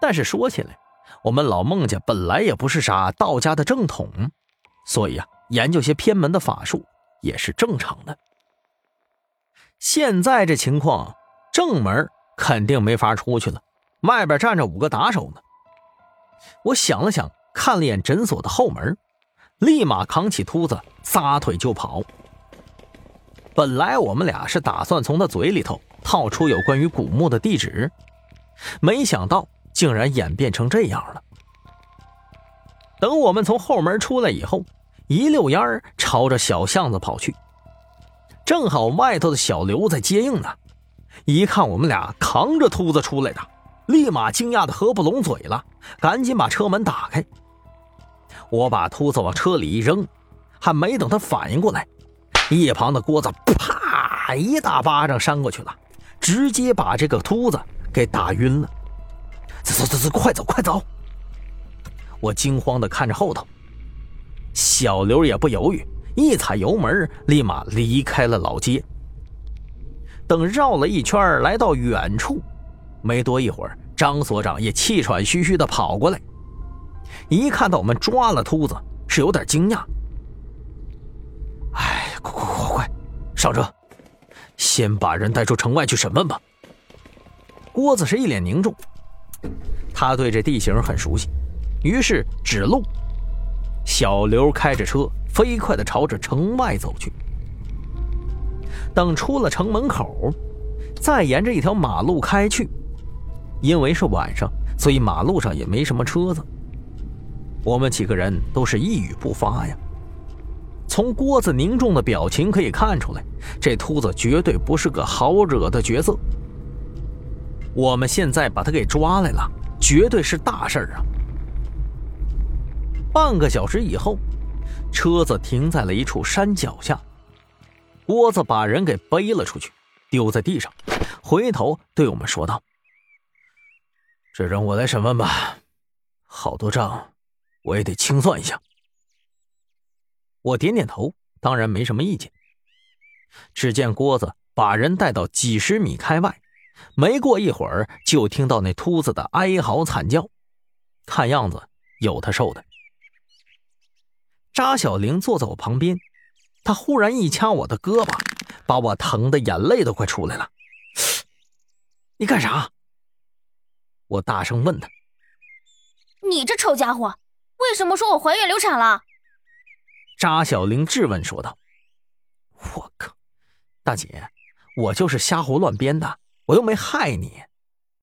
[0.00, 0.76] 但是说起来，
[1.22, 4.08] 我们老孟家本来也不是啥道家的正统，
[4.86, 6.84] 所以啊，研究些偏门的法术
[7.22, 8.18] 也是正常的。
[9.78, 11.14] 现在这情况，
[11.52, 13.62] 正门肯定没法出去了，
[14.02, 15.40] 外边站着五个打手呢。
[16.64, 18.96] 我想了想，看了眼诊所的后门，
[19.58, 22.02] 立马扛起秃子，撒腿就跑。
[23.54, 27.90] 本来我们俩是打算从他嘴里头套出有关于古墓的地址，
[28.80, 31.22] 没想到竟然演变成这样了。
[33.00, 34.64] 等我们从后门出来以后，
[35.08, 37.34] 一溜烟儿朝着小巷子跑去，
[38.46, 40.48] 正好外头的小刘在接应呢。
[41.26, 43.40] 一看我们俩扛着秃子出来的，
[43.86, 45.62] 立马惊讶的合不拢嘴了，
[46.00, 47.22] 赶紧把车门打开。
[48.50, 50.06] 我把秃子往车里一扔，
[50.60, 51.86] 还没等他反应过来。
[52.50, 55.74] 一旁的郭子啪一大巴掌扇过去了，
[56.20, 57.60] 直接把这个秃子
[57.92, 58.68] 给打晕了。
[59.64, 60.82] 走走走走，快走快走！
[62.20, 63.46] 我惊慌的看着后头，
[64.52, 68.82] 小刘也不犹豫，一踩油门，立马离开了老街。
[70.26, 72.40] 等绕了一圈，来到远处，
[73.02, 76.20] 没多一会儿，张所长也气喘吁吁的跑过来，
[77.28, 78.76] 一看到我们抓了秃子，
[79.08, 79.82] 是有点惊讶。
[81.74, 82.90] 哎快快快快，
[83.34, 83.66] 上车！
[84.56, 86.40] 先把人带出城外去审问吧。
[87.72, 88.74] 郭子是一脸凝重，
[89.92, 91.28] 他对这地形很熟悉，
[91.82, 92.82] 于是指路。
[93.84, 97.12] 小刘开着车飞快地朝着城外走去。
[98.94, 100.32] 等出了城门口，
[101.00, 102.68] 再沿着一条马路开去。
[103.60, 106.44] 因为是晚上，所以马路上也没什么车子。
[107.64, 109.76] 我们几个人都是一语不发呀。
[110.86, 113.24] 从郭子凝重的表情可以看出来，
[113.60, 116.16] 这秃子绝对不是个好惹的角色。
[117.74, 121.02] 我们现在把他给抓来了，绝对是大事儿啊！
[123.12, 124.16] 半个小时以后，
[124.92, 127.00] 车子停在了一处山脚下，
[128.06, 129.72] 郭子把人给背了出去，
[130.10, 130.72] 丢在地上，
[131.22, 132.62] 回头对我们说道
[134.32, 135.58] ：“这让我来审问吧，
[136.24, 137.12] 好多账，
[137.62, 138.60] 我也得清算一下。”
[140.42, 142.30] 我点点头，当然没什么意见。
[143.52, 146.40] 只见郭子把人带到几十米开外，
[146.94, 150.28] 没过一会儿，就听到那秃子的哀嚎惨叫，
[151.06, 151.68] 看样子
[152.00, 152.64] 有他受的。
[154.52, 155.98] 扎小玲坐在我旁边，
[156.62, 158.16] 他忽然一掐我的胳膊，
[158.66, 160.50] 把我疼的眼泪都快出来了。
[162.16, 162.70] 你干啥？
[164.06, 164.88] 我大声问他。
[166.30, 167.18] 你这臭家伙，
[167.58, 169.02] 为什么说我怀孕流产了？
[170.16, 171.58] 扎小玲质问说道
[172.76, 173.12] ：“我靠，
[173.82, 174.30] 大姐，
[174.76, 177.42] 我就是瞎胡乱编的，我又没害你。